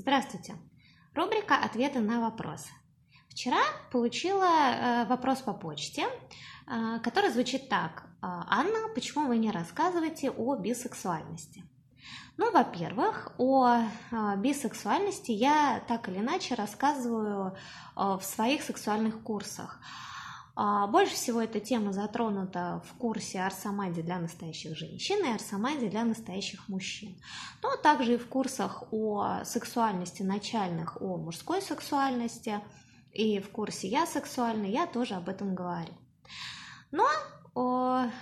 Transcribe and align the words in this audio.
Здравствуйте. 0.00 0.54
Рубрика 1.12 1.56
«Ответы 1.56 1.98
на 1.98 2.20
вопросы». 2.20 2.68
Вчера 3.30 3.58
получила 3.90 4.44
э, 4.44 5.06
вопрос 5.06 5.40
по 5.40 5.52
почте, 5.52 6.06
э, 6.68 7.00
который 7.02 7.30
звучит 7.30 7.68
так. 7.68 8.04
«Э, 8.22 8.26
Анна, 8.46 8.94
почему 8.94 9.26
вы 9.26 9.38
не 9.38 9.50
рассказываете 9.50 10.30
о 10.30 10.54
бисексуальности? 10.54 11.64
Ну, 12.36 12.52
во-первых, 12.52 13.32
о 13.38 13.86
бисексуальности 14.36 15.32
я 15.32 15.82
так 15.88 16.08
или 16.08 16.18
иначе 16.18 16.54
рассказываю 16.54 17.56
в 17.96 18.22
своих 18.22 18.62
сексуальных 18.62 19.20
курсах. 19.24 19.80
А, 20.60 20.88
больше 20.88 21.14
всего 21.14 21.40
эта 21.40 21.60
тема 21.60 21.92
затронута 21.92 22.82
в 22.84 22.94
курсе 22.94 23.42
Арсамади 23.42 24.02
для 24.02 24.18
настоящих 24.18 24.76
женщин 24.76 25.24
и 25.24 25.32
Арсамади 25.32 25.88
для 25.88 26.02
настоящих 26.02 26.68
мужчин. 26.68 27.16
Но 27.62 27.76
также 27.76 28.14
и 28.14 28.16
в 28.16 28.26
курсах 28.26 28.82
о 28.90 29.44
сексуальности 29.44 30.24
начальных, 30.24 31.00
о 31.00 31.16
мужской 31.16 31.62
сексуальности 31.62 32.60
и 33.12 33.38
в 33.38 33.50
курсе 33.50 33.86
«Я 33.86 34.04
сексуальный» 34.04 34.72
я 34.72 34.88
тоже 34.88 35.14
об 35.14 35.28
этом 35.28 35.54
говорю. 35.54 35.94
Но 36.90 37.06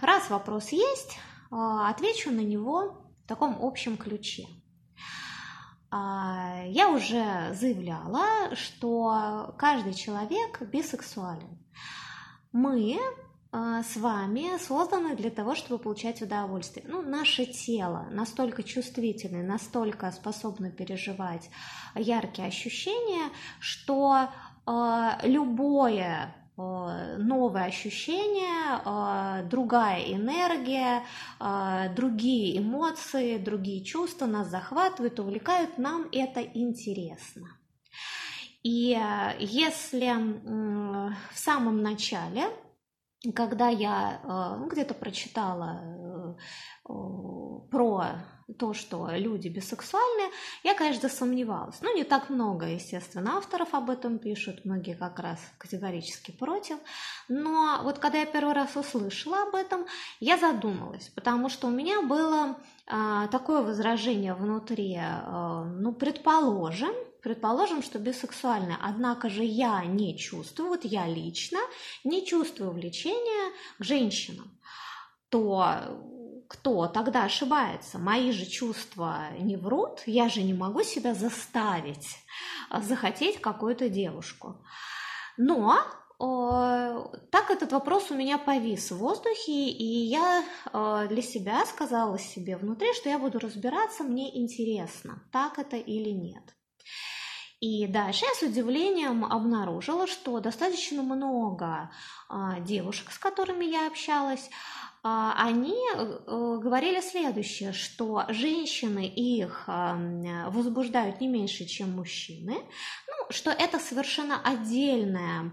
раз 0.03 0.29
вопрос 0.29 0.73
есть, 0.73 1.19
отвечу 1.51 2.31
на 2.31 2.41
него 2.41 3.13
в 3.25 3.29
таком 3.29 3.57
общем 3.65 3.97
ключе. 3.97 4.47
А, 5.91 6.65
я 6.67 6.91
уже 6.91 7.55
заявляла, 7.55 8.55
что 8.57 9.55
каждый 9.57 9.95
человек 9.95 10.61
бисексуален 10.71 11.65
мы 12.53 12.99
а, 13.53 13.83
с 13.83 13.97
вами 13.97 14.59
созданы 14.59 15.17
для 15.17 15.31
того, 15.31 15.55
чтобы 15.55 15.83
получать 15.83 16.21
удовольствие. 16.21 16.85
Ну, 16.89 17.01
наше 17.01 17.47
тело 17.47 18.07
настолько 18.11 18.63
чувствительное, 18.63 19.43
настолько 19.43 20.11
способно 20.11 20.71
переживать 20.71 21.49
яркие 21.95 22.49
ощущения, 22.49 23.31
что 23.61 24.29
э, 24.67 25.11
любое 25.23 26.35
новое 26.59 27.65
ощущение, 27.65 28.81
э, 28.83 29.47
другая 29.47 30.03
энергия, 30.05 31.03
другие 31.95 32.59
эмоции, 32.59 33.37
другие 33.37 33.85
чувства 33.85 34.25
нас 34.25 34.49
захватывают, 34.49 35.21
увлекают, 35.21 35.77
нам 35.77 36.09
это 36.13 36.41
интересно. 36.41 37.57
И 38.67 38.99
э, 39.01 39.37
если 39.39 40.13
в 41.33 41.39
самом 41.39 41.83
начале, 41.83 42.47
когда 43.33 43.69
я 43.69 44.21
э, 44.25 44.59
ну, 44.59 44.67
где-то 44.69 44.93
прочитала 44.93 46.37
э, 46.89 46.91
про 47.71 48.07
то, 48.59 48.75
что 48.75 49.09
люди 49.13 49.47
бисексуальны, 49.47 50.33
я, 50.65 50.75
конечно, 50.75 51.09
сомневалась. 51.09 51.77
Ну, 51.81 51.95
не 51.95 52.03
так 52.03 52.29
много, 52.29 52.67
естественно, 52.67 53.37
авторов 53.37 53.73
об 53.73 53.89
этом 53.89 54.19
пишут, 54.19 54.65
многие 54.65 54.97
как 54.97 55.21
раз 55.21 55.39
категорически 55.59 56.33
против. 56.33 56.79
Но 57.29 57.79
вот 57.85 58.01
когда 58.01 58.19
я 58.19 58.27
первый 58.27 58.55
раз 58.55 58.75
услышала 58.75 59.45
об 59.45 59.55
этом, 59.55 59.87
я 60.19 60.39
задумалась, 60.39 61.09
потому 61.15 61.49
что 61.49 61.69
у 61.69 61.71
меня 61.71 62.03
было 62.03 62.57
а, 62.89 63.29
такое 63.29 63.63
возражение 63.63 64.35
внутри, 64.35 64.97
а, 64.99 65.63
ну, 65.65 65.93
предположим, 65.93 66.95
Предположим, 67.27 67.83
что 67.83 67.99
бисексуальная, 67.99 68.79
однако 68.81 69.29
же 69.29 69.43
я 69.43 69.85
не 69.85 70.17
чувствую, 70.17 70.69
вот 70.69 70.85
я 70.85 71.09
лично 71.09 71.59
не 72.05 72.25
чувствую 72.25 72.71
влечения 72.71 73.53
к 73.81 73.83
женщинам, 73.83 74.57
то 75.29 76.45
кто 76.49 76.87
тогда 76.87 77.25
ошибается? 77.25 77.99
Мои 77.99 78.31
же 78.31 78.47
чувства 78.47 79.33
не 79.41 79.57
врут, 79.57 80.05
я 80.07 80.29
же 80.29 80.45
не 80.45 80.55
могу 80.55 80.85
себя 80.85 81.15
заставить 81.15 82.07
захотеть 82.73 83.41
какую-то 83.41 83.89
девушку. 83.89 84.65
Но 85.37 85.81
так 87.33 87.51
этот 87.51 87.73
вопрос 87.73 88.13
у 88.13 88.15
меня 88.15 88.39
повис 88.39 88.93
в 88.93 88.99
воздухе, 88.99 89.69
и 89.69 89.85
я 89.85 90.45
для 91.09 91.23
себя 91.23 91.67
сказала 91.67 92.21
себе 92.21 92.57
внутри, 92.57 92.95
что 92.95 93.09
я 93.09 93.19
буду 93.19 93.41
разбираться, 93.41 94.05
мне 94.05 94.41
интересно, 94.41 95.25
так 95.33 95.59
это 95.59 95.77
или 95.77 96.11
нет. 96.11 96.45
И 97.61 97.87
дальше 97.87 98.27
я 98.27 98.35
с 98.35 98.43
удивлением 98.43 99.25
обнаружила, 99.25 100.07
что 100.07 100.41
достаточно 100.41 101.03
много 101.03 101.91
а, 102.29 102.61
девушек, 102.61 103.11
с 103.11 103.19
которыми 103.19 103.65
я 103.65 103.87
общалась, 103.87 104.51
а, 105.03 105.35
они 105.39 105.75
э, 105.95 106.59
говорили 106.61 107.01
следующее, 107.01 107.73
что 107.73 108.25
женщины 108.29 109.07
их 109.07 109.69
возбуждают 109.69 111.21
не 111.21 111.29
меньше, 111.29 111.65
чем 111.65 111.93
мужчины, 111.93 112.55
ну, 112.55 113.27
что 113.31 113.51
это 113.51 113.79
совершенно 113.79 114.39
отдельное 114.43 115.53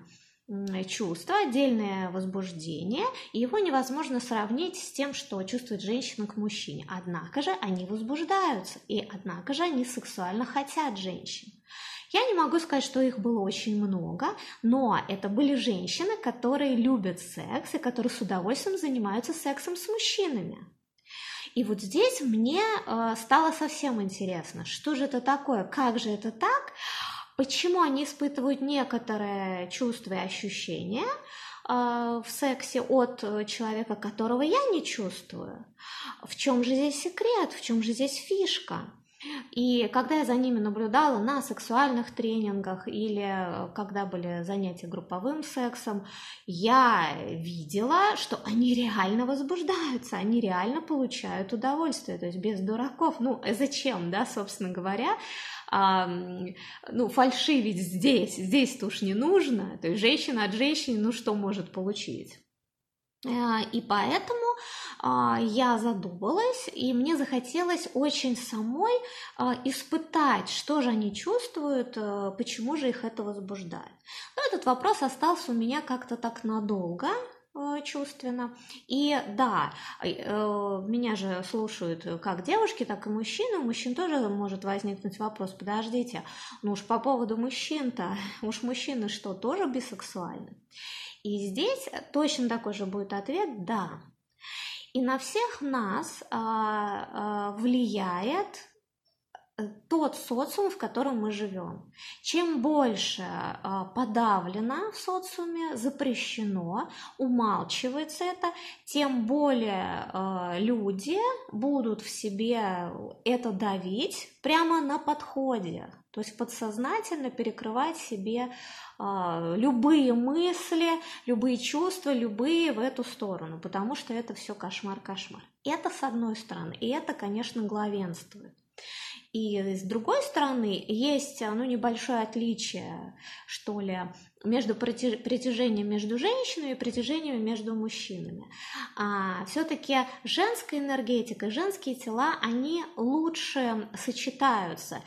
чувство, 0.87 1.35
отдельное 1.39 2.09
возбуждение, 2.09 3.05
и 3.31 3.39
его 3.39 3.59
невозможно 3.59 4.19
сравнить 4.19 4.75
с 4.75 4.91
тем, 4.91 5.13
что 5.13 5.41
чувствует 5.43 5.81
женщина 5.81 6.27
к 6.27 6.35
мужчине. 6.35 6.85
Однако 6.89 7.41
же 7.41 7.51
они 7.61 7.85
возбуждаются, 7.85 8.79
и 8.89 9.07
однако 9.09 9.53
же 9.53 9.63
они 9.63 9.85
сексуально 9.85 10.45
хотят 10.45 10.97
женщин. 10.97 11.51
Я 12.13 12.27
не 12.27 12.35
могу 12.35 12.59
сказать, 12.59 12.83
что 12.83 13.01
их 13.01 13.17
было 13.17 13.39
очень 13.39 13.83
много, 13.83 14.27
но 14.61 14.99
это 15.09 15.29
были 15.29 15.55
женщины, 15.55 16.15
которые 16.15 16.75
любят 16.75 17.19
секс 17.19 17.73
и 17.73 17.79
которые 17.79 18.11
с 18.11 18.21
удовольствием 18.21 18.77
занимаются 18.77 19.33
сексом 19.33 19.75
с 19.75 19.87
мужчинами. 19.87 20.59
И 21.55 21.63
вот 21.63 21.81
здесь 21.81 22.21
мне 22.21 22.61
э, 22.61 23.15
стало 23.17 23.51
совсем 23.51 23.99
интересно, 23.99 24.63
что 24.63 24.93
же 24.93 25.05
это 25.05 25.21
такое, 25.21 25.63
как 25.63 25.99
же 25.99 26.11
это 26.11 26.31
так, 26.31 26.73
почему 27.35 27.81
они 27.81 28.03
испытывают 28.03 28.61
некоторые 28.61 29.69
чувства 29.71 30.13
и 30.13 30.17
ощущения 30.17 31.07
э, 31.67 32.21
в 32.23 32.29
сексе 32.29 32.81
от 32.81 33.21
человека, 33.47 33.95
которого 33.95 34.43
я 34.43 34.59
не 34.71 34.85
чувствую. 34.85 35.65
В 36.23 36.35
чем 36.35 36.63
же 36.63 36.75
здесь 36.75 37.01
секрет, 37.01 37.53
в 37.53 37.61
чем 37.61 37.81
же 37.81 37.93
здесь 37.93 38.17
фишка? 38.17 38.85
И 39.51 39.87
когда 39.93 40.15
я 40.15 40.25
за 40.25 40.35
ними 40.35 40.59
наблюдала 40.59 41.19
на 41.19 41.41
сексуальных 41.41 42.11
тренингах 42.11 42.87
или 42.87 43.23
э, 43.23 43.73
когда 43.73 44.05
были 44.05 44.43
занятия 44.43 44.87
групповым 44.87 45.43
сексом, 45.43 46.05
я 46.45 47.09
видела, 47.29 48.15
что 48.17 48.39
они 48.45 48.73
реально 48.73 49.25
возбуждаются, 49.25 50.17
они 50.17 50.39
реально 50.39 50.81
получают 50.81 51.53
удовольствие, 51.53 52.17
то 52.17 52.25
есть 52.25 52.39
без 52.39 52.59
дураков. 52.59 53.19
Ну, 53.19 53.41
зачем, 53.51 54.11
да, 54.11 54.25
собственно 54.25 54.69
говоря, 54.69 55.17
а, 55.69 56.07
ну, 56.91 57.07
фальшивить 57.09 57.79
здесь, 57.79 58.35
здесь-то 58.35 58.87
уж 58.87 59.01
не 59.01 59.13
нужно, 59.13 59.77
то 59.81 59.87
есть 59.87 60.01
женщина 60.01 60.43
от 60.45 60.53
женщины, 60.53 60.99
ну, 60.99 61.11
что 61.11 61.33
может 61.33 61.71
получить? 61.71 62.39
Э, 63.25 63.61
и 63.71 63.81
поэтому 63.81 64.42
я 65.03 65.77
задумалась, 65.79 66.69
и 66.73 66.93
мне 66.93 67.17
захотелось 67.17 67.89
очень 67.93 68.37
самой 68.37 68.93
а, 69.37 69.53
испытать, 69.65 70.49
что 70.49 70.81
же 70.81 70.89
они 70.89 71.13
чувствуют, 71.13 71.97
э, 71.97 72.31
почему 72.37 72.77
же 72.77 72.87
их 72.87 73.03
это 73.03 73.21
возбуждает. 73.23 73.91
Но 74.37 74.43
этот 74.47 74.65
вопрос 74.65 75.01
остался 75.01 75.51
у 75.51 75.55
меня 75.55 75.81
как-то 75.81 76.15
так 76.15 76.45
надолго, 76.45 77.09
э, 77.53 77.81
чувственно. 77.83 78.55
И 78.87 79.17
да, 79.35 79.73
меня 80.01 81.17
же 81.17 81.43
слушают 81.49 82.21
как 82.21 82.43
девушки, 82.43 82.85
так 82.85 83.05
и 83.05 83.09
мужчины. 83.09 83.57
У 83.57 83.63
мужчин 83.63 83.95
тоже 83.95 84.29
может 84.29 84.63
возникнуть 84.63 85.19
вопрос, 85.19 85.51
подождите, 85.51 86.23
ну 86.61 86.71
уж 86.71 86.83
по 86.83 86.97
поводу 86.97 87.35
мужчин-то, 87.35 88.15
уж 88.41 88.63
мужчины 88.63 89.09
что, 89.09 89.33
тоже 89.33 89.65
бисексуальны? 89.65 90.55
И 91.23 91.49
здесь 91.49 91.89
точно 92.13 92.47
такой 92.47 92.73
же 92.73 92.85
будет 92.85 93.11
ответ 93.11 93.65
«да». 93.65 94.01
И 94.93 95.01
на 95.01 95.17
всех 95.17 95.61
нас 95.61 96.23
а, 96.29 97.07
а, 97.11 97.51
влияет 97.53 98.69
э, 99.57 99.67
тот 99.89 100.15
социум, 100.15 100.69
в 100.69 100.77
котором 100.77 101.17
мы 101.17 101.31
живем. 101.31 101.91
Чем 102.21 102.61
больше 102.61 103.23
а, 103.23 103.85
подавлено 103.85 104.91
в 104.91 104.95
социуме, 104.95 105.75
запрещено, 105.75 106.89
умалчивается 107.17 108.23
это, 108.23 108.53
тем 108.85 109.25
более 109.25 110.59
люди 110.59 111.17
будут 111.51 112.01
в 112.01 112.09
себе 112.09 112.91
это 113.25 113.51
давить 113.51 114.29
прямо 114.43 114.79
на 114.79 114.99
подходе. 114.99 115.91
То 116.13 116.21
есть 116.21 116.37
подсознательно 116.37 117.31
перекрывать 117.31 117.97
себе 117.97 118.53
э, 118.99 119.55
любые 119.57 120.13
мысли, 120.13 120.89
любые 121.25 121.57
чувства, 121.57 122.13
любые 122.13 122.71
в 122.71 122.79
эту 122.79 123.03
сторону, 123.03 123.59
потому 123.59 123.95
что 123.95 124.13
это 124.13 124.35
все 124.35 124.53
кошмар-кошмар. 124.53 125.43
Это 125.63 125.89
с 125.89 126.03
одной 126.03 126.35
стороны, 126.35 126.77
и 126.79 126.89
это, 126.89 127.13
конечно, 127.13 127.63
главенствует. 127.63 128.53
И 129.31 129.59
с 129.59 129.81
другой 129.81 130.21
стороны, 130.21 130.85
есть 130.87 131.41
ну, 131.41 131.63
небольшое 131.63 132.21
отличие, 132.21 133.17
что 133.47 133.79
ли, 133.79 133.99
между 134.43 134.75
притяжением 134.75 135.89
между 135.89 136.17
женщинами 136.17 136.71
и 136.71 136.75
притяжением 136.75 137.43
между 137.43 137.73
мужчинами. 137.75 138.45
А, 138.97 139.45
все-таки 139.45 139.99
женская 140.23 140.79
энергетика, 140.79 141.49
женские 141.49 141.95
тела, 141.95 142.35
они 142.41 142.83
лучше 142.97 143.87
сочетаются. 143.97 145.01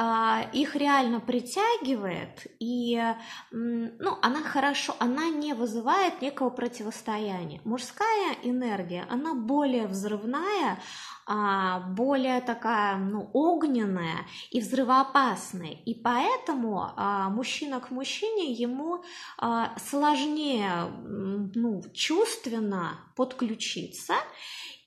А, 0.00 0.48
их 0.52 0.76
реально 0.76 1.20
притягивает, 1.20 2.46
и 2.60 3.02
ну, 3.50 4.18
она 4.22 4.42
хорошо, 4.42 4.94
она 5.00 5.28
не 5.28 5.54
вызывает 5.54 6.22
некого 6.22 6.50
противостояния. 6.50 7.60
Мужская 7.64 8.36
энергия, 8.44 9.06
она 9.10 9.34
более 9.34 9.88
взрывная, 9.88 10.80
более 11.28 12.40
такая 12.40 12.96
ну, 12.96 13.30
огненная 13.32 14.26
и 14.50 14.60
взрывоопасная. 14.60 15.76
И 15.84 15.94
поэтому 15.94 16.92
а, 16.96 17.28
мужчина 17.28 17.80
к 17.80 17.90
мужчине 17.90 18.52
ему 18.52 19.02
сложнее 19.76 20.90
ну, 21.54 21.82
чувственно 21.92 22.98
подключиться. 23.16 24.14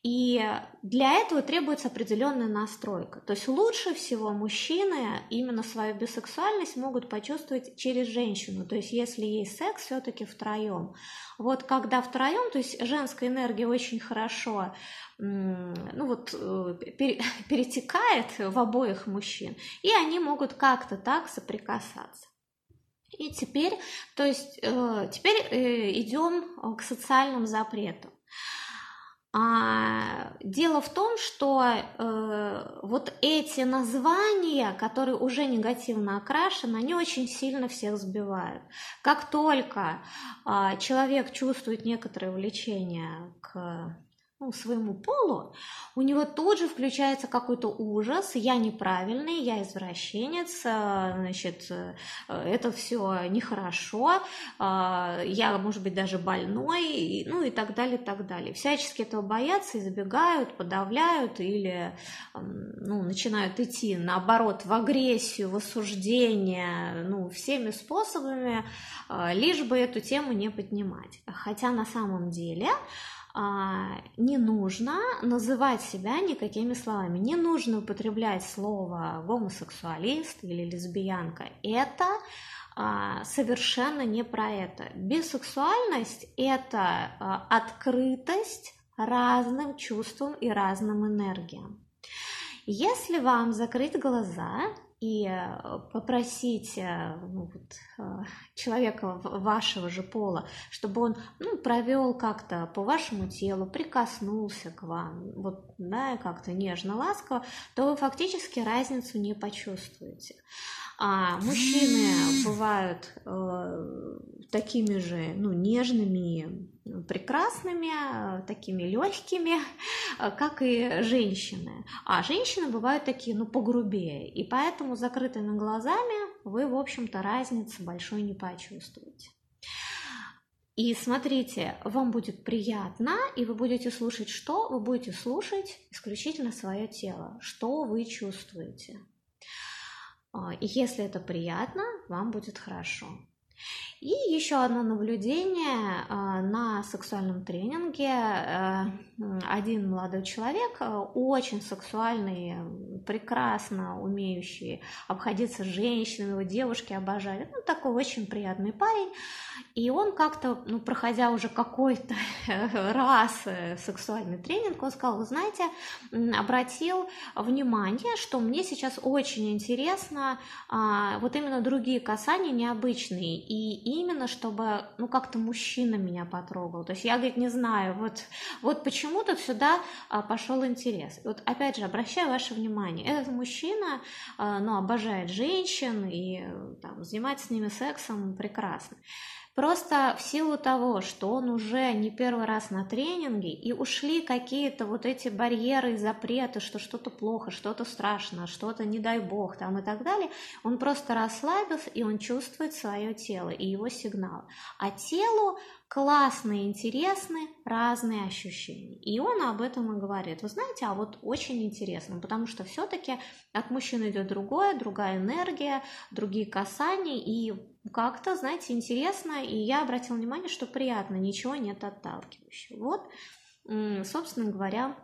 И 0.03 0.41
для 0.81 1.13
этого 1.13 1.43
требуется 1.43 1.87
определенная 1.87 2.47
настройка. 2.47 3.19
То 3.19 3.33
есть 3.33 3.47
лучше 3.47 3.93
всего 3.93 4.31
мужчины 4.31 5.19
именно 5.29 5.61
свою 5.61 5.93
бисексуальность 5.93 6.75
могут 6.75 7.07
почувствовать 7.07 7.75
через 7.77 8.07
женщину. 8.07 8.65
То 8.65 8.75
есть 8.75 8.91
если 8.91 9.25
есть 9.25 9.57
секс, 9.57 9.83
все-таки 9.83 10.25
втроем. 10.25 10.95
Вот 11.37 11.63
когда 11.63 12.01
втроем, 12.01 12.51
то 12.51 12.57
есть 12.57 12.83
женская 12.83 13.27
энергия 13.27 13.67
очень 13.67 13.99
хорошо 13.99 14.73
ну 15.21 16.07
вот, 16.07 16.33
э, 16.33 16.75
перетекает 17.47 18.25
в 18.39 18.57
обоих 18.57 19.05
мужчин, 19.05 19.55
и 19.83 19.91
они 19.93 20.19
могут 20.19 20.53
как-то 20.53 20.97
так 20.97 21.29
соприкасаться. 21.29 22.27
И 23.17 23.31
теперь, 23.31 23.73
то 24.15 24.23
есть, 24.23 24.59
э, 24.63 25.09
теперь 25.13 25.45
э, 25.51 25.91
идем 25.99 26.75
к 26.75 26.81
социальным 26.81 27.45
запретам. 27.45 28.11
А, 29.33 30.33
дело 30.41 30.81
в 30.81 30.89
том, 30.93 31.17
что 31.17 31.63
э, 31.63 32.79
вот 32.83 33.13
эти 33.21 33.61
названия, 33.61 34.73
которые 34.73 35.15
уже 35.15 35.45
негативно 35.45 36.17
окрашены, 36.17 36.77
они 36.77 36.93
очень 36.93 37.27
сильно 37.27 37.69
всех 37.69 37.97
сбивают. 37.97 38.61
Как 39.01 39.29
только 39.29 40.01
э, 40.45 40.77
человек 40.79 41.31
чувствует 41.31 41.85
некоторое 41.85 42.31
влечение 42.31 43.33
к 43.39 43.95
ну, 44.41 44.51
своему 44.51 44.95
полу, 44.95 45.53
у 45.95 46.01
него 46.01 46.25
тут 46.25 46.57
же 46.57 46.67
включается 46.67 47.27
какой-то 47.27 47.67
ужас, 47.67 48.31
я 48.33 48.55
неправильный, 48.55 49.39
я 49.39 49.61
извращенец, 49.61 50.65
э, 50.65 51.13
значит, 51.15 51.67
э, 51.69 51.93
это 52.27 52.71
все 52.71 53.27
нехорошо, 53.29 54.15
э, 54.15 54.21
я, 55.27 55.55
может 55.59 55.83
быть, 55.83 55.93
даже 55.93 56.17
больной, 56.17 57.23
ну 57.27 57.43
и 57.43 57.51
так 57.51 57.75
далее, 57.75 57.99
и 57.99 58.03
так 58.03 58.25
далее. 58.25 58.55
Всячески 58.55 59.03
этого 59.03 59.21
боятся, 59.21 59.77
избегают, 59.77 60.57
подавляют 60.57 61.39
или 61.39 61.95
ну, 62.33 63.03
начинают 63.03 63.59
идти, 63.59 63.95
наоборот, 63.95 64.65
в 64.65 64.73
агрессию, 64.73 65.51
в 65.51 65.57
осуждение, 65.57 67.03
ну, 67.07 67.29
всеми 67.29 67.69
способами, 67.69 68.65
лишь 69.33 69.61
бы 69.61 69.77
эту 69.77 69.99
тему 69.99 70.31
не 70.31 70.49
поднимать. 70.49 71.21
Хотя 71.27 71.69
на 71.69 71.85
самом 71.85 72.31
деле 72.31 72.69
не 73.33 74.37
нужно 74.37 74.99
называть 75.21 75.81
себя 75.81 76.19
никакими 76.19 76.73
словами. 76.73 77.17
Не 77.17 77.35
нужно 77.35 77.79
употреблять 77.79 78.43
слово 78.43 79.23
гомосексуалист 79.25 80.43
или 80.43 80.65
лесбиянка. 80.69 81.49
Это 81.63 82.05
а, 82.75 83.23
совершенно 83.25 84.01
не 84.05 84.23
про 84.23 84.49
это. 84.49 84.91
Бисексуальность– 84.95 86.25
это 86.37 87.11
а, 87.19 87.47
открытость 87.49 88.73
разным 88.97 89.75
чувствам 89.77 90.33
и 90.33 90.49
разным 90.49 91.05
энергиям. 91.05 91.85
Если 92.65 93.19
вам 93.19 93.53
закрыть 93.53 93.99
глаза 93.99 94.73
и 95.01 95.27
э, 95.27 95.79
попросить 95.91 96.77
э, 96.77 97.17
ну, 97.23 97.49
вот, 97.51 97.73
э, 97.97 98.23
человека 98.53 99.19
вашего 99.23 99.89
же 99.89 100.03
пола, 100.03 100.47
чтобы 100.69 101.01
он 101.01 101.15
ну, 101.39 101.57
провел 101.57 102.13
как-то 102.13 102.67
по 102.67 102.83
вашему 102.83 103.27
телу, 103.27 103.65
прикоснулся 103.65 104.69
к 104.69 104.83
вам, 104.83 105.31
вот, 105.31 105.73
да, 105.79 106.17
как-то 106.17 106.53
нежно, 106.53 106.95
ласково, 106.95 107.43
то 107.75 107.89
вы 107.89 107.97
фактически 107.97 108.59
разницу 108.59 109.17
не 109.17 109.33
почувствуете. 109.33 110.35
А 111.03 111.39
мужчины 111.41 112.43
бывают 112.45 113.11
э, 113.25 114.19
такими 114.51 114.99
же, 114.99 115.33
ну, 115.35 115.51
нежными, 115.51 116.69
прекрасными, 117.07 117.89
э, 117.89 118.43
такими 118.45 118.83
легкими, 118.83 119.55
э, 120.19 120.31
как 120.37 120.61
и 120.61 121.01
женщины. 121.01 121.85
А 122.05 122.21
женщины 122.21 122.67
бывают 122.67 123.03
такие, 123.03 123.35
ну, 123.35 123.47
погрубее. 123.47 124.29
И 124.29 124.43
поэтому 124.47 124.95
закрытыми 124.95 125.57
глазами 125.57 126.31
вы, 126.43 126.67
в 126.67 126.75
общем-то, 126.75 127.23
разницы 127.23 127.81
большой 127.81 128.21
не 128.21 128.35
почувствуете. 128.35 129.31
И 130.75 130.93
смотрите, 130.93 131.77
вам 131.83 132.11
будет 132.11 132.43
приятно, 132.43 133.17
и 133.35 133.43
вы 133.45 133.55
будете 133.55 133.89
слушать 133.89 134.29
что? 134.29 134.69
Вы 134.69 134.79
будете 134.79 135.13
слушать 135.13 135.79
исключительно 135.89 136.51
свое 136.51 136.87
тело, 136.87 137.39
что 137.41 137.85
вы 137.85 138.05
чувствуете. 138.05 138.99
А, 140.33 140.53
и 140.53 140.65
если 140.65 141.05
это 141.05 141.19
приятно, 141.19 141.83
вам 142.07 142.31
будет 142.31 142.57
хорошо. 142.57 143.07
И 144.01 144.09
еще 144.33 144.55
одно 144.55 144.81
наблюдение 144.81 146.05
а, 146.09 146.41
на 146.41 146.81
сексуальном 146.81 147.45
тренинге. 147.45 148.09
Э, 148.09 148.85
один 149.47 149.91
молодой 149.91 150.23
человек, 150.23 150.77
э, 150.79 150.89
очень 151.13 151.61
сексуальный, 151.61 152.55
прекрасно 153.05 154.01
умеющий 154.01 154.81
обходиться 155.07 155.63
с 155.63 155.67
женщинами, 155.67 156.31
его 156.31 156.41
девушки 156.41 156.93
обожали. 156.93 157.47
Ну, 157.53 157.61
такой 157.63 157.93
очень 157.93 158.25
приятный 158.25 158.73
парень. 158.73 159.13
И 159.75 159.91
он 159.91 160.13
как-то, 160.13 160.63
ну, 160.65 160.79
проходя 160.79 161.29
уже 161.29 161.47
какой-то 161.47 162.15
раз 162.73 163.41
э, 163.45 163.77
сексуальный 163.77 164.39
тренинг, 164.39 164.81
он 164.81 164.89
сказал, 164.89 165.19
вы 165.19 165.25
знаете, 165.25 165.65
обратил 166.11 167.07
внимание, 167.35 168.17
что 168.17 168.39
мне 168.39 168.63
сейчас 168.63 168.99
очень 169.03 169.51
интересно 169.51 170.39
а, 170.69 171.19
вот 171.19 171.35
именно 171.35 171.61
другие 171.61 171.99
касания 171.99 172.51
необычные. 172.51 173.37
И 173.37 173.90
именно, 173.99 174.27
чтобы, 174.27 174.85
ну, 174.97 175.07
как-то 175.07 175.37
мужчина 175.37 175.95
меня 175.95 176.25
потрогал. 176.25 176.83
То 176.83 176.93
есть 176.93 177.05
я, 177.05 177.17
говорит, 177.17 177.37
не 177.37 177.49
знаю, 177.49 177.93
вот, 177.95 178.23
вот 178.61 178.83
почему-то 178.83 179.35
сюда 179.35 179.79
а, 180.09 180.21
пошел 180.21 180.65
интерес. 180.65 181.19
Вот 181.23 181.41
опять 181.45 181.77
же, 181.77 181.83
обращаю 181.83 182.29
ваше 182.29 182.53
внимание, 182.53 183.07
этот 183.07 183.33
мужчина, 183.33 184.01
а, 184.37 184.59
ну, 184.59 184.77
обожает 184.77 185.29
женщин 185.29 186.05
и 186.05 186.43
там, 186.81 187.03
занимается 187.03 187.47
с 187.47 187.49
ними 187.49 187.67
сексом 187.69 188.35
прекрасно. 188.35 188.97
Просто 189.61 190.15
в 190.17 190.21
силу 190.23 190.57
того, 190.57 191.01
что 191.01 191.33
он 191.33 191.47
уже 191.51 191.91
не 191.91 192.09
первый 192.09 192.45
раз 192.45 192.71
на 192.71 192.83
тренинге, 192.83 193.51
и 193.51 193.71
ушли 193.73 194.21
какие-то 194.21 194.87
вот 194.87 195.05
эти 195.05 195.27
барьеры 195.27 195.93
и 195.93 195.97
запреты, 195.97 196.59
что 196.59 196.79
что-то 196.79 197.11
плохо, 197.11 197.51
что-то 197.51 197.85
страшно, 197.85 198.47
что-то 198.47 198.85
не 198.85 198.97
дай 198.97 199.19
бог 199.19 199.57
там 199.57 199.77
и 199.77 199.83
так 199.83 200.01
далее, 200.03 200.31
он 200.63 200.79
просто 200.79 201.13
расслабился, 201.13 201.91
и 201.91 202.01
он 202.01 202.17
чувствует 202.17 202.73
свое 202.73 203.13
тело 203.13 203.51
и 203.51 203.67
его 203.67 203.87
сигнал. 203.87 204.45
А 204.79 204.89
телу 204.89 205.59
классные, 205.93 206.69
интересные, 206.69 207.49
разные 207.65 208.23
ощущения. 208.23 208.95
И 209.01 209.19
он 209.19 209.41
об 209.41 209.61
этом 209.61 209.91
и 209.91 209.99
говорит. 209.99 210.41
Вы 210.41 210.47
знаете, 210.47 210.85
а 210.85 210.93
вот 210.93 211.19
очень 211.21 211.61
интересно, 211.65 212.17
потому 212.21 212.47
что 212.47 212.63
все-таки 212.63 213.19
от 213.51 213.71
мужчин 213.71 214.09
идет 214.09 214.27
другое, 214.27 214.79
другая 214.79 215.17
энергия, 215.17 215.83
другие 216.11 216.45
касания, 216.45 217.17
и 217.17 217.53
как-то, 217.91 218.37
знаете, 218.37 218.71
интересно, 218.71 219.43
и 219.43 219.57
я 219.57 219.81
обратила 219.81 220.15
внимание, 220.15 220.47
что 220.47 220.65
приятно, 220.65 221.15
ничего 221.15 221.55
нет 221.55 221.83
отталкивающего. 221.83 222.77
Вот, 222.81 224.07
собственно 224.07 224.49
говоря, 224.49 224.95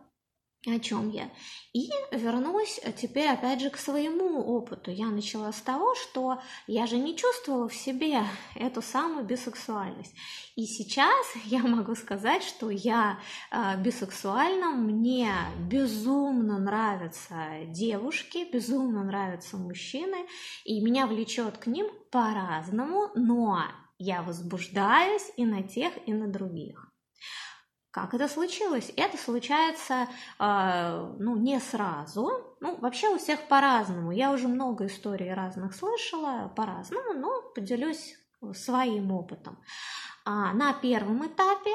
о 0.66 0.80
чем 0.80 1.10
я. 1.10 1.30
И 1.74 1.90
вернусь 2.12 2.80
теперь 2.98 3.30
опять 3.30 3.62
же 3.62 3.70
к 3.70 3.78
своему 3.78 4.40
опыту. 4.40 4.92
Я 4.92 5.08
начала 5.08 5.52
с 5.52 5.62
того, 5.62 5.94
что 5.96 6.42
я 6.66 6.88
же 6.88 6.98
не 6.98 7.16
чувствовала 7.16 7.70
в 7.70 7.76
себе 7.76 8.22
эту 8.56 8.82
самую 8.82 9.26
бисексуальность. 9.26 10.16
И 10.56 10.66
сейчас 10.66 11.26
я 11.46 11.60
могу 11.60 11.96
сказать, 11.96 12.44
что 12.44 12.70
я 12.70 13.20
э, 13.52 13.82
бисексуальна, 13.82 14.72
мне 14.72 15.32
безумно 15.70 16.58
нравятся 16.58 17.36
девушки, 17.68 18.48
безумно 18.52 19.04
нравятся 19.04 19.58
мужчины, 19.58 20.26
и 20.66 20.82
меня 20.82 21.08
влечет 21.08 21.58
к 21.58 21.68
ним 21.68 21.88
по-разному, 22.12 23.12
но 23.16 23.64
я 24.00 24.22
возбуждаюсь 24.22 25.32
и 25.38 25.46
на 25.46 25.64
тех, 25.64 25.94
и 26.08 26.14
на 26.14 26.28
других. 26.28 26.87
Как 27.92 28.14
это 28.14 28.28
случилось? 28.28 28.92
Это 28.96 29.18
случается, 29.18 30.08
э, 30.40 31.16
ну, 31.20 31.36
не 31.38 31.60
сразу. 31.60 32.56
Ну, 32.60 32.78
вообще 32.78 33.10
у 33.10 33.18
всех 33.18 33.48
по-разному. 33.48 34.12
Я 34.12 34.32
уже 34.32 34.48
много 34.48 34.86
историй 34.86 35.34
разных 35.34 35.74
слышала, 35.74 36.52
по-разному, 36.56 37.14
но 37.14 37.42
поделюсь 37.56 38.16
своим 38.54 39.12
опытом. 39.12 39.58
А, 40.26 40.54
на 40.54 40.74
первом 40.74 41.26
этапе 41.26 41.72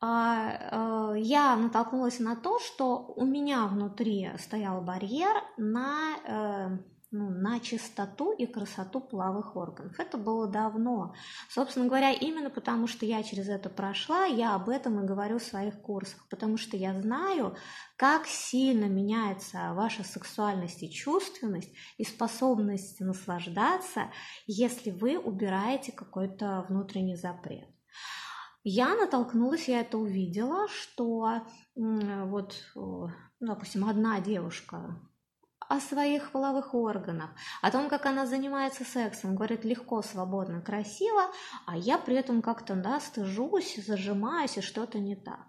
а, 0.00 1.14
э, 1.14 1.18
я 1.18 1.56
натолкнулась 1.56 2.20
на 2.20 2.36
то, 2.36 2.60
что 2.60 2.98
у 3.16 3.26
меня 3.26 3.66
внутри 3.66 4.30
стоял 4.38 4.80
барьер 4.80 5.42
на 5.56 6.14
э, 6.24 6.78
ну, 7.10 7.30
на 7.30 7.58
чистоту 7.60 8.32
и 8.32 8.44
красоту 8.46 9.00
половых 9.00 9.56
органов. 9.56 9.98
Это 9.98 10.18
было 10.18 10.46
давно. 10.46 11.14
Собственно 11.48 11.86
говоря, 11.86 12.12
именно 12.12 12.50
потому 12.50 12.86
что 12.86 13.06
я 13.06 13.22
через 13.22 13.48
это 13.48 13.70
прошла, 13.70 14.26
я 14.26 14.54
об 14.54 14.68
этом 14.68 15.02
и 15.02 15.06
говорю 15.06 15.38
в 15.38 15.42
своих 15.42 15.80
курсах, 15.80 16.26
потому 16.28 16.58
что 16.58 16.76
я 16.76 16.92
знаю, 17.00 17.56
как 17.96 18.26
сильно 18.26 18.84
меняется 18.84 19.72
ваша 19.72 20.04
сексуальность 20.04 20.82
и 20.82 20.90
чувственность 20.90 21.72
и 21.96 22.04
способность 22.04 23.00
наслаждаться, 23.00 24.12
если 24.46 24.90
вы 24.90 25.18
убираете 25.18 25.92
какой-то 25.92 26.66
внутренний 26.68 27.16
запрет. 27.16 27.68
Я 28.64 28.94
натолкнулась, 28.94 29.66
я 29.68 29.80
это 29.80 29.96
увидела, 29.96 30.68
что 30.68 31.40
вот, 31.74 32.54
допустим, 33.40 33.88
одна 33.88 34.20
девушка 34.20 35.00
о 35.68 35.80
своих 35.80 36.32
половых 36.32 36.74
органах, 36.74 37.30
о 37.62 37.70
том, 37.70 37.88
как 37.88 38.06
она 38.06 38.26
занимается 38.26 38.84
сексом, 38.84 39.36
говорит 39.36 39.64
легко, 39.64 40.02
свободно, 40.02 40.60
красиво, 40.60 41.30
а 41.66 41.76
я 41.76 41.98
при 41.98 42.16
этом 42.16 42.42
как-то, 42.42 42.74
да, 42.74 43.00
стыжусь, 43.00 43.76
зажимаюсь, 43.76 44.56
и 44.56 44.62
что-то 44.62 44.98
не 44.98 45.14
так. 45.14 45.46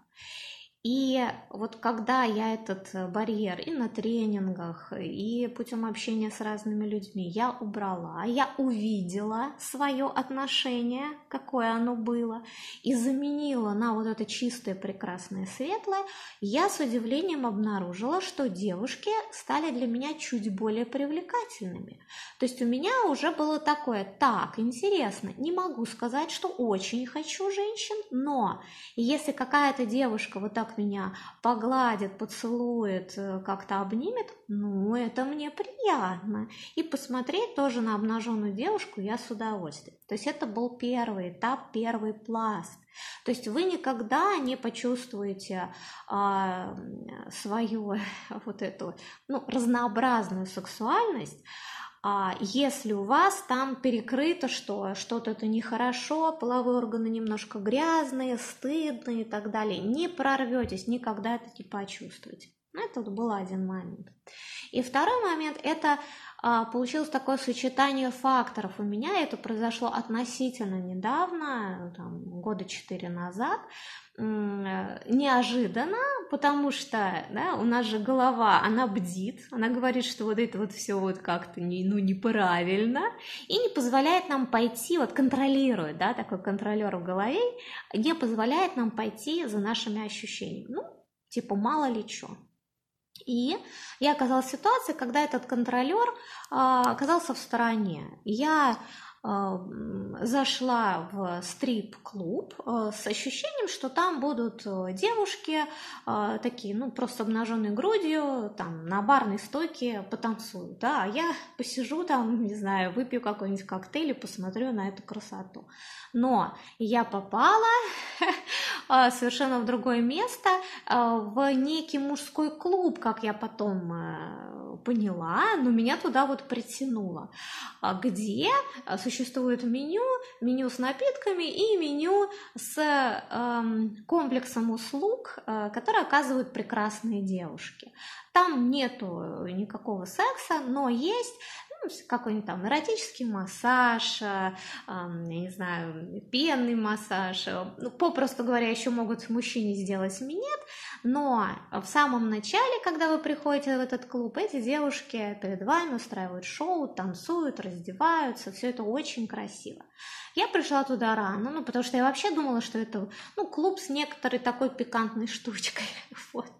И 0.82 1.22
вот 1.50 1.76
когда 1.76 2.24
я 2.24 2.54
этот 2.54 2.88
э, 2.94 3.06
барьер 3.06 3.60
и 3.60 3.70
на 3.70 3.90
тренингах, 3.90 4.94
и 4.98 5.46
путем 5.54 5.84
общения 5.84 6.30
с 6.30 6.40
разными 6.40 6.86
людьми 6.86 7.28
я 7.28 7.50
убрала, 7.50 8.24
я 8.24 8.48
увидела 8.56 9.52
свое 9.58 10.06
отношение, 10.06 11.04
какое 11.28 11.72
оно 11.72 11.96
было, 11.96 12.42
и 12.82 12.94
заменила 12.94 13.74
на 13.74 13.92
вот 13.92 14.06
это 14.06 14.24
чистое, 14.24 14.74
прекрасное, 14.74 15.44
светлое, 15.44 16.02
я 16.40 16.70
с 16.70 16.80
удивлением 16.80 17.44
обнаружила, 17.44 18.22
что 18.22 18.48
девушки 18.48 19.10
стали 19.32 19.72
для 19.72 19.86
меня 19.86 20.14
чуть 20.14 20.54
более 20.54 20.86
привлекательными. 20.86 22.00
То 22.38 22.46
есть 22.46 22.62
у 22.62 22.64
меня 22.64 23.04
уже 23.06 23.32
было 23.32 23.58
такое, 23.58 24.04
так, 24.18 24.58
интересно, 24.58 25.34
не 25.36 25.52
могу 25.52 25.84
сказать, 25.84 26.30
что 26.30 26.48
очень 26.48 27.04
хочу 27.04 27.50
женщин, 27.50 27.96
но 28.10 28.62
если 28.96 29.32
какая-то 29.32 29.84
девушка 29.84 30.40
вот 30.40 30.54
так 30.54 30.69
так 30.70 30.78
меня 30.78 31.14
погладит, 31.42 32.18
поцелует, 32.18 33.14
э, 33.16 33.40
как-то 33.44 33.80
обнимет, 33.80 34.32
ну, 34.48 34.94
это 34.94 35.24
мне 35.24 35.50
приятно. 35.50 36.48
И 36.76 36.82
посмотреть 36.82 37.54
тоже 37.54 37.80
на 37.80 37.94
обнаженную 37.94 38.52
девушку 38.52 39.00
я 39.00 39.18
с 39.18 39.30
удовольствием. 39.30 39.96
То 40.08 40.14
есть 40.14 40.26
это 40.26 40.46
был 40.46 40.76
первый 40.76 41.30
этап, 41.30 41.72
первый 41.72 42.14
пласт. 42.14 42.78
То 43.24 43.30
есть 43.30 43.48
вы 43.48 43.64
никогда 43.64 44.36
не 44.36 44.56
почувствуете 44.56 45.72
а, 46.08 46.76
свою 47.30 47.94
вот 48.44 48.62
эту 48.62 48.94
ну, 49.28 49.44
разнообразную 49.46 50.46
сексуальность, 50.46 51.42
если 52.40 52.92
у 52.92 53.04
вас 53.04 53.44
там 53.46 53.76
перекрыто, 53.76 54.48
что 54.48 54.94
что-то 54.94 55.32
это 55.32 55.46
нехорошо, 55.46 56.32
половые 56.32 56.78
органы 56.78 57.08
немножко 57.08 57.58
грязные, 57.58 58.38
стыдные 58.38 59.22
и 59.22 59.24
так 59.24 59.50
далее, 59.50 59.78
не 59.78 60.08
прорветесь, 60.08 60.88
никогда 60.88 61.34
это 61.36 61.50
не 61.58 61.64
почувствуете. 61.64 62.48
Ну, 62.72 62.84
это 62.84 63.00
вот 63.00 63.10
был 63.12 63.32
один 63.32 63.66
момент. 63.66 64.06
И 64.70 64.82
второй 64.82 65.22
момент– 65.24 65.58
это 65.64 65.98
а, 66.42 66.64
получилось 66.66 67.08
такое 67.08 67.36
сочетание 67.36 68.10
факторов. 68.10 68.78
У 68.78 68.84
меня 68.84 69.20
это 69.20 69.36
произошло 69.36 69.88
относительно 69.88 70.76
недавно, 70.76 71.92
там, 71.96 72.22
года 72.40 72.64
четыре 72.64 73.08
назад, 73.08 73.60
неожиданно, 74.16 75.98
потому 76.30 76.70
что 76.70 77.24
да, 77.30 77.54
у 77.54 77.62
нас 77.64 77.86
же 77.86 77.98
голова, 77.98 78.62
она 78.62 78.86
бдит, 78.86 79.40
она 79.50 79.68
говорит, 79.68 80.04
что 80.04 80.24
вот 80.24 80.38
это 80.38 80.58
вот 80.58 80.72
все 80.72 80.94
вот 80.94 81.18
как-то 81.18 81.60
не, 81.60 81.84
ну, 81.84 81.98
неправильно, 81.98 83.02
и 83.48 83.58
не 83.58 83.68
позволяет 83.70 84.28
нам 84.28 84.46
пойти, 84.46 84.98
вот 84.98 85.12
контролирует, 85.12 85.98
да, 85.98 86.14
такой 86.14 86.42
контролер 86.42 86.96
в 86.96 87.04
голове, 87.04 87.40
не 87.94 88.14
позволяет 88.14 88.76
нам 88.76 88.90
пойти 88.90 89.46
за 89.46 89.58
нашими 89.58 90.04
ощущениями. 90.04 90.66
Ну, 90.68 90.82
типа, 91.28 91.56
мало 91.56 91.88
ли 91.90 92.06
что. 92.06 92.36
И 93.26 93.56
я 93.98 94.12
оказалась 94.12 94.46
в 94.46 94.50
ситуации, 94.50 94.92
когда 94.92 95.20
этот 95.20 95.46
контролер 95.46 96.06
а, 96.50 96.82
оказался 96.90 97.34
в 97.34 97.38
стороне. 97.38 98.04
Я 98.24 98.76
зашла 99.22 101.08
в 101.12 101.42
стрип-клуб 101.42 102.54
а, 102.64 102.90
с 102.90 103.06
ощущением, 103.06 103.68
что 103.68 103.90
там 103.90 104.18
будут 104.18 104.62
э, 104.64 104.92
девушки 104.94 105.58
такие, 106.42 106.74
ну, 106.74 106.90
просто 106.90 107.22
обнаженной 107.22 107.70
грудью, 107.70 108.52
там, 108.56 108.86
на 108.86 109.02
барной 109.02 109.38
стойке 109.38 110.02
потанцуют, 110.10 110.78
да, 110.78 111.02
а 111.02 111.06
я 111.06 111.32
посижу 111.58 112.04
там, 112.04 112.44
не 112.46 112.54
знаю, 112.54 112.92
выпью 112.92 113.20
какой-нибудь 113.20 113.66
коктейль 113.66 114.10
и 114.10 114.14
посмотрю 114.14 114.72
на 114.72 114.88
эту 114.88 115.02
красоту. 115.02 115.68
Но 116.12 116.56
я 116.78 117.04
попала 117.04 117.68
совершенно 119.10 119.60
в 119.60 119.66
другое 119.66 120.00
место, 120.00 120.48
в 120.88 121.52
некий 121.52 121.98
мужской 121.98 122.50
клуб, 122.50 122.98
как 122.98 123.22
я 123.22 123.32
потом 123.32 123.92
э, 123.92 124.69
поняла, 124.76 125.56
но 125.56 125.70
меня 125.70 125.96
туда 125.96 126.26
вот 126.26 126.48
притянуло, 126.48 127.30
где 128.02 128.48
существует 128.98 129.64
меню, 129.64 130.04
меню 130.40 130.68
с 130.70 130.78
напитками 130.78 131.44
и 131.44 131.76
меню 131.76 132.30
с 132.56 132.78
э, 132.78 134.02
комплексом 134.06 134.70
услуг, 134.70 135.38
э, 135.46 135.70
которые 135.72 136.02
оказывают 136.02 136.52
прекрасные 136.52 137.22
девушки. 137.22 137.92
Там 138.32 138.70
нету 138.70 139.46
никакого 139.46 140.04
секса, 140.04 140.60
но 140.60 140.88
есть 140.88 141.34
какой-нибудь 142.06 142.46
там 142.46 142.66
эротический 142.66 143.26
массаж, 143.26 144.22
э, 144.22 144.54
я 144.86 145.06
не 145.16 145.50
знаю, 145.50 146.22
пенный 146.30 146.74
массаж, 146.74 147.46
э, 147.48 147.64
ну, 147.78 147.90
попросту 147.90 148.44
говоря, 148.44 148.68
еще 148.68 148.90
могут 148.90 149.28
мужчине 149.28 149.74
сделать 149.74 150.20
минет, 150.20 150.60
но 151.02 151.48
в 151.72 151.86
самом 151.86 152.30
начале, 152.30 152.82
когда 152.84 153.08
вы 153.08 153.18
приходите 153.18 153.76
в 153.76 153.80
этот 153.80 154.06
клуб, 154.06 154.36
эти 154.36 154.60
девушки 154.60 155.38
перед 155.40 155.62
вами 155.62 155.94
устраивают 155.94 156.44
шоу, 156.44 156.88
танцуют, 156.88 157.60
раздеваются, 157.60 158.52
все 158.52 158.70
это 158.70 158.82
очень 158.82 159.26
красиво. 159.26 159.84
Я 160.34 160.46
пришла 160.48 160.84
туда 160.84 161.14
рано, 161.14 161.50
ну, 161.50 161.64
потому 161.64 161.82
что 161.82 161.96
я 161.96 162.04
вообще 162.04 162.30
думала, 162.30 162.60
что 162.60 162.78
это, 162.78 163.10
ну, 163.36 163.46
клуб 163.46 163.80
с 163.80 163.88
некоторой 163.88 164.38
такой 164.38 164.70
пикантной 164.70 165.26
штучкой, 165.26 165.86
вот. 166.32 166.50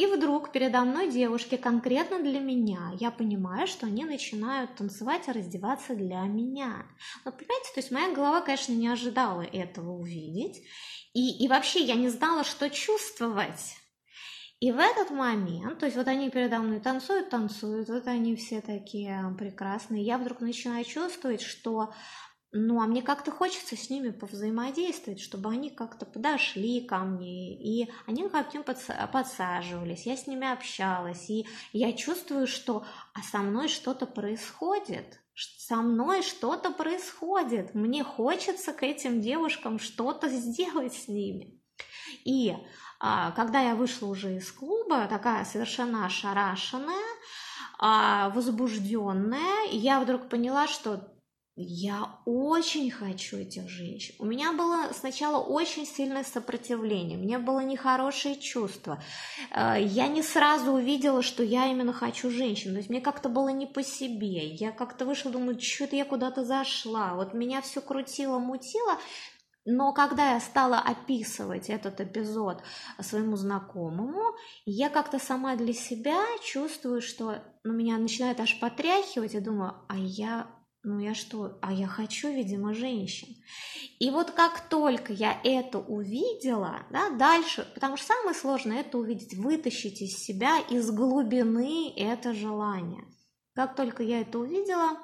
И 0.00 0.06
вдруг 0.06 0.50
передо 0.50 0.80
мной 0.80 1.10
девушки 1.10 1.58
конкретно 1.58 2.20
для 2.20 2.40
меня. 2.40 2.90
Я 2.98 3.10
понимаю, 3.10 3.66
что 3.66 3.84
они 3.84 4.06
начинают 4.06 4.74
танцевать 4.76 5.28
и 5.28 5.32
раздеваться 5.32 5.94
для 5.94 6.20
меня. 6.20 6.86
Но 7.26 7.32
понимаете, 7.32 7.70
то 7.74 7.80
есть 7.80 7.90
моя 7.90 8.10
голова, 8.14 8.40
конечно, 8.40 8.72
не 8.72 8.88
ожидала 8.88 9.42
этого 9.42 9.90
увидеть. 9.90 10.62
И, 11.12 11.44
и 11.44 11.48
вообще 11.48 11.80
я 11.80 11.96
не 11.96 12.08
знала, 12.08 12.44
что 12.44 12.70
чувствовать. 12.70 13.76
И 14.58 14.72
в 14.72 14.78
этот 14.78 15.10
момент, 15.10 15.80
то 15.80 15.84
есть 15.84 15.98
вот 15.98 16.08
они 16.08 16.30
передо 16.30 16.60
мной 16.60 16.80
танцуют, 16.80 17.28
танцуют, 17.28 17.90
вот 17.90 18.06
они 18.06 18.36
все 18.36 18.62
такие 18.62 19.34
прекрасные, 19.38 20.02
я 20.02 20.16
вдруг 20.16 20.40
начинаю 20.40 20.86
чувствовать, 20.86 21.42
что 21.42 21.92
ну, 22.52 22.80
а 22.80 22.86
мне 22.86 23.02
как-то 23.02 23.30
хочется 23.30 23.76
с 23.76 23.90
ними 23.90 24.10
повзаимодействовать, 24.10 25.20
чтобы 25.20 25.50
они 25.50 25.70
как-то 25.70 26.04
подошли 26.04 26.80
ко 26.80 26.98
мне, 26.98 27.54
и 27.54 27.88
они 28.06 28.24
мне 28.24 28.62
подсаживались, 28.62 30.06
я 30.06 30.16
с 30.16 30.26
ними 30.26 30.50
общалась, 30.50 31.30
и 31.30 31.46
я 31.72 31.92
чувствую, 31.92 32.48
что 32.48 32.84
а 33.14 33.22
со 33.22 33.38
мной 33.38 33.68
что-то 33.68 34.06
происходит, 34.06 35.20
со 35.34 35.76
мной 35.76 36.22
что-то 36.22 36.72
происходит, 36.72 37.74
мне 37.74 38.02
хочется 38.02 38.72
к 38.72 38.82
этим 38.82 39.20
девушкам 39.20 39.78
что-то 39.78 40.28
сделать 40.28 40.94
с 40.94 41.06
ними. 41.06 41.60
И 42.24 42.56
а, 42.98 43.30
когда 43.30 43.60
я 43.60 43.76
вышла 43.76 44.08
уже 44.08 44.36
из 44.36 44.50
клуба, 44.50 45.06
такая 45.06 45.44
совершенно 45.44 46.04
ошарашенная, 46.04 46.96
а, 47.78 48.30
возбужденная, 48.30 49.68
я 49.70 50.00
вдруг 50.00 50.28
поняла, 50.28 50.66
что 50.66 51.09
я 51.62 52.08
очень 52.24 52.90
хочу 52.90 53.38
этих 53.38 53.68
женщин. 53.68 54.14
У 54.18 54.24
меня 54.24 54.52
было 54.52 54.92
сначала 54.92 55.42
очень 55.42 55.86
сильное 55.86 56.24
сопротивление, 56.24 57.18
мне 57.18 57.38
было 57.38 57.60
нехорошее 57.60 58.36
чувство. 58.36 59.02
Э, 59.50 59.76
я 59.78 60.08
не 60.08 60.22
сразу 60.22 60.72
увидела, 60.72 61.22
что 61.22 61.42
я 61.42 61.66
именно 61.66 61.92
хочу 61.92 62.30
женщин. 62.30 62.72
То 62.72 62.78
есть 62.78 62.90
мне 62.90 63.00
как-то 63.00 63.28
было 63.28 63.48
не 63.48 63.66
по 63.66 63.82
себе. 63.82 64.48
Я 64.48 64.72
как-то 64.72 65.04
вышла, 65.04 65.30
думаю, 65.30 65.60
что-то 65.60 65.96
я 65.96 66.04
куда-то 66.04 66.44
зашла. 66.44 67.14
Вот 67.14 67.34
меня 67.34 67.60
все 67.60 67.80
крутило, 67.80 68.38
мутило. 68.38 68.98
Но 69.66 69.92
когда 69.92 70.32
я 70.32 70.40
стала 70.40 70.78
описывать 70.78 71.68
этот 71.68 72.00
эпизод 72.00 72.62
своему 73.00 73.36
знакомому, 73.36 74.34
я 74.64 74.88
как-то 74.88 75.18
сама 75.18 75.54
для 75.56 75.74
себя 75.74 76.24
чувствую, 76.42 77.02
что 77.02 77.42
ну, 77.62 77.74
меня 77.74 77.98
начинает 77.98 78.40
аж 78.40 78.58
потряхивать, 78.58 79.34
и 79.34 79.40
думаю, 79.40 79.74
а 79.88 79.96
я 79.96 80.46
ну 80.82 80.98
я 80.98 81.14
что, 81.14 81.58
а 81.60 81.72
я 81.72 81.86
хочу, 81.86 82.32
видимо, 82.32 82.72
женщин. 82.72 83.28
И 83.98 84.10
вот 84.10 84.30
как 84.30 84.68
только 84.68 85.12
я 85.12 85.38
это 85.44 85.78
увидела, 85.78 86.86
да, 86.90 87.10
дальше, 87.10 87.68
потому 87.74 87.96
что 87.96 88.06
самое 88.06 88.34
сложное 88.34 88.80
это 88.80 88.98
увидеть, 88.98 89.34
вытащить 89.34 90.00
из 90.00 90.16
себя, 90.16 90.58
из 90.58 90.90
глубины 90.90 91.92
это 91.96 92.32
желание. 92.32 93.04
Как 93.54 93.76
только 93.76 94.02
я 94.02 94.20
это 94.22 94.38
увидела, 94.38 94.96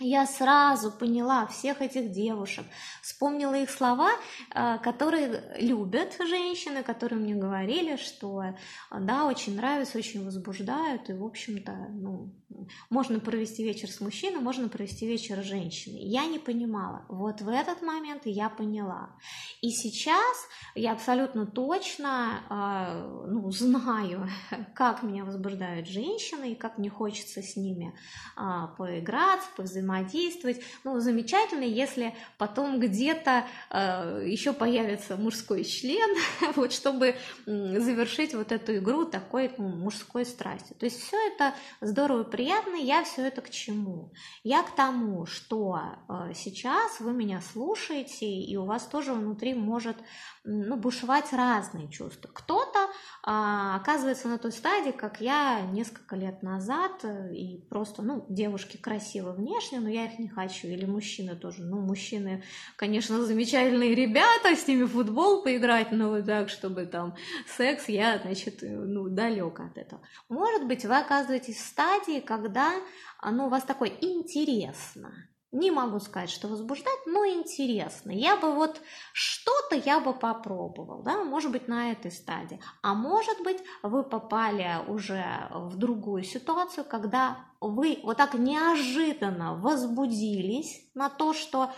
я 0.00 0.26
сразу 0.26 0.90
поняла 0.90 1.46
всех 1.46 1.82
этих 1.82 2.10
девушек, 2.10 2.64
вспомнила 3.02 3.54
их 3.54 3.70
слова, 3.70 4.10
э, 4.54 4.78
которые 4.78 5.54
любят 5.58 6.16
женщины, 6.18 6.82
которые 6.82 7.20
мне 7.20 7.34
говорили, 7.34 7.96
что 7.96 8.42
да, 8.90 9.26
очень 9.26 9.56
нравится, 9.56 9.98
очень 9.98 10.24
возбуждают, 10.24 11.10
и, 11.10 11.14
в 11.14 11.24
общем-то, 11.24 11.72
ну, 11.90 12.32
можно 12.90 13.20
провести 13.20 13.64
вечер 13.64 13.90
с 13.90 14.00
мужчиной, 14.00 14.40
можно 14.40 14.68
провести 14.68 15.06
вечер 15.06 15.42
с 15.42 15.46
женщиной. 15.46 16.00
Я 16.00 16.26
не 16.26 16.38
понимала. 16.38 17.04
Вот 17.08 17.40
в 17.40 17.48
этот 17.48 17.82
момент 17.82 18.22
я 18.24 18.48
поняла. 18.48 19.10
И 19.60 19.70
сейчас 19.70 20.36
я 20.74 20.92
абсолютно 20.92 21.46
точно 21.46 22.40
э, 22.48 23.28
ну, 23.28 23.50
знаю, 23.50 24.28
как 24.74 25.02
меня 25.02 25.24
возбуждают 25.24 25.88
женщины 25.88 26.52
и 26.52 26.56
как 26.56 26.78
мне 26.78 26.90
хочется 26.90 27.42
с 27.42 27.56
ними 27.56 27.94
э, 28.36 28.40
поиграться, 28.76 29.48
повзаимодействовать. 29.56 29.81
Ну, 30.84 31.00
замечательно, 31.00 31.64
если 31.64 32.14
потом 32.38 32.80
где-то 32.80 33.44
э, 33.70 34.24
еще 34.26 34.52
появится 34.52 35.16
мужской 35.16 35.64
член, 35.64 36.16
вот, 36.56 36.72
чтобы 36.72 37.16
завершить 37.44 38.34
вот 38.34 38.52
эту 38.52 38.76
игру 38.76 39.04
такой 39.04 39.50
ну, 39.58 39.68
мужской 39.68 40.24
страстью. 40.24 40.76
То 40.76 40.86
есть 40.86 41.00
все 41.00 41.16
это 41.28 41.54
здорово, 41.80 42.24
приятно 42.24 42.52
приятно, 42.52 42.76
я 42.76 43.04
все 43.04 43.26
это 43.26 43.40
к 43.40 43.50
чему? 43.50 44.12
Я 44.42 44.62
к 44.62 44.74
тому, 44.74 45.26
что 45.26 45.78
э, 46.08 46.32
сейчас 46.34 47.00
вы 47.00 47.12
меня 47.12 47.40
слушаете, 47.40 48.26
и 48.26 48.56
у 48.56 48.64
вас 48.64 48.86
тоже 48.86 49.12
внутри 49.12 49.54
может 49.54 49.96
ну, 50.44 50.76
бушевать 50.76 51.32
разные 51.32 51.88
чувства. 51.88 52.28
Кто-то 52.32 52.71
а, 53.22 53.76
оказывается 53.76 54.28
на 54.28 54.38
той 54.38 54.52
стадии, 54.52 54.90
как 54.90 55.20
я 55.20 55.60
несколько 55.60 56.16
лет 56.16 56.42
назад, 56.42 57.04
э, 57.04 57.34
и 57.34 57.58
просто, 57.68 58.02
ну, 58.02 58.26
девушки 58.28 58.76
красивы 58.76 59.32
внешне, 59.32 59.80
но 59.80 59.88
я 59.88 60.06
их 60.06 60.18
не 60.18 60.28
хочу, 60.28 60.66
или 60.66 60.84
мужчины 60.84 61.36
тоже. 61.36 61.62
Ну, 61.62 61.80
мужчины, 61.80 62.42
конечно, 62.76 63.22
замечательные 63.26 63.94
ребята, 63.94 64.56
с 64.56 64.66
ними 64.66 64.84
футбол 64.84 65.42
поиграть, 65.42 65.92
но 65.92 66.10
вот 66.10 66.26
так, 66.26 66.48
чтобы 66.48 66.86
там 66.86 67.14
секс, 67.46 67.88
я, 67.88 68.18
значит, 68.18 68.62
э, 68.62 68.68
ну, 68.68 69.08
далек 69.08 69.60
от 69.60 69.78
этого. 69.78 70.02
Может 70.28 70.66
быть, 70.66 70.84
вы 70.84 70.98
оказываетесь 70.98 71.56
в 71.56 71.66
стадии, 71.66 72.20
когда 72.20 72.72
оно 73.18 73.46
у 73.46 73.48
вас 73.48 73.62
такое 73.62 73.92
интересно, 74.00 75.12
не 75.52 75.70
могу 75.70 76.00
сказать, 76.00 76.30
что 76.30 76.48
возбуждать, 76.48 77.06
но 77.06 77.26
интересно. 77.26 78.10
Я 78.10 78.36
бы 78.36 78.52
вот 78.52 78.80
что-то 79.12 79.76
я 79.76 80.00
бы 80.00 80.14
попробовал, 80.14 81.02
да, 81.02 81.22
может 81.22 81.52
быть, 81.52 81.68
на 81.68 81.92
этой 81.92 82.10
стадии. 82.10 82.60
А 82.82 82.94
может 82.94 83.42
быть, 83.42 83.62
вы 83.82 84.02
попали 84.02 84.78
уже 84.88 85.24
в 85.50 85.76
другую 85.76 86.24
ситуацию, 86.24 86.84
когда 86.84 87.51
вы 87.68 87.98
вот 88.02 88.16
так 88.16 88.34
неожиданно 88.34 89.54
возбудились 89.54 90.82
на 90.94 91.08
то, 91.08 91.32
что 91.32 91.70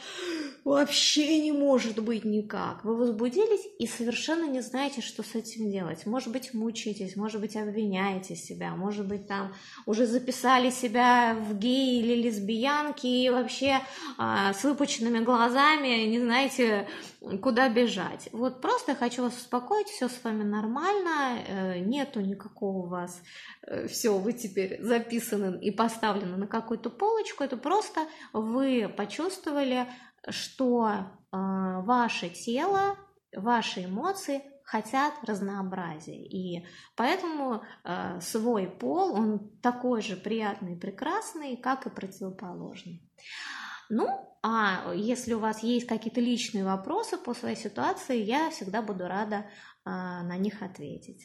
вообще 0.65 1.41
не 1.41 1.53
может 1.53 2.03
быть 2.03 2.25
никак. 2.25 2.85
Вы 2.85 2.97
возбудились 2.97 3.67
и 3.79 3.87
совершенно 3.87 4.47
не 4.47 4.61
знаете, 4.61 5.01
что 5.03 5.23
с 5.23 5.35
этим 5.35 5.71
делать. 5.71 6.07
Может 6.07 6.33
быть, 6.33 6.53
мучаетесь, 6.55 7.17
может 7.17 7.41
быть, 7.41 7.57
обвиняете 7.57 8.35
себя, 8.35 8.75
может 8.75 9.07
быть, 9.07 9.29
там 9.29 9.55
уже 9.87 10.07
записали 10.07 10.71
себя 10.71 11.35
в 11.35 11.57
геи 11.59 12.01
или 12.01 12.23
лесбиянки 12.23 13.07
и 13.07 13.31
вообще 13.31 13.81
а, 14.19 14.53
с 14.53 14.65
выпученными 14.65 15.19
глазами 15.19 16.05
не 16.07 16.21
знаете, 16.21 16.89
куда 17.43 17.69
бежать. 17.69 18.29
Вот 18.33 18.61
просто 18.61 18.95
хочу 18.95 19.23
вас 19.23 19.37
успокоить, 19.37 19.89
все 19.89 20.09
с 20.09 20.25
вами 20.25 20.43
нормально, 20.43 21.39
э, 21.47 21.79
нету 21.79 22.21
никакого 22.21 22.87
у 22.87 22.89
вас, 22.89 23.23
э, 23.67 23.87
все, 23.89 24.19
вы 24.19 24.33
теперь 24.33 24.83
записаны 24.83 25.59
и 25.61 25.71
поставлены 25.71 26.37
на 26.37 26.47
какую-то 26.47 26.91
полочку, 26.91 27.45
это 27.45 27.57
просто 27.57 28.07
вы 28.33 28.93
почувствовали, 28.97 29.87
что 30.29 30.89
э, 30.89 31.03
ваше 31.33 32.29
тело, 32.31 32.97
ваши 33.35 33.85
эмоции 33.85 34.43
хотят 34.65 35.15
разнообразия. 35.23 36.25
И 36.25 36.67
поэтому 36.97 37.63
э, 37.85 38.21
свой 38.21 38.67
пол, 38.67 39.15
он 39.15 39.51
такой 39.61 40.03
же 40.03 40.17
приятный 40.17 40.75
и 40.75 40.81
прекрасный, 40.81 41.57
как 41.57 41.87
и 41.87 41.91
противоположный. 41.91 43.03
Ну, 43.89 44.09
а 44.43 44.93
если 44.95 45.35
у 45.35 45.39
вас 45.39 45.63
есть 45.63 45.87
какие-то 45.87 46.21
личные 46.21 46.65
вопросы 46.65 47.17
по 47.17 47.35
своей 47.35 47.57
ситуации, 47.57 48.21
я 48.21 48.51
всегда 48.51 48.83
буду 48.83 49.07
рада 49.07 49.47
а, 49.85 50.23
на 50.23 50.37
них 50.37 50.63
ответить. 50.63 51.23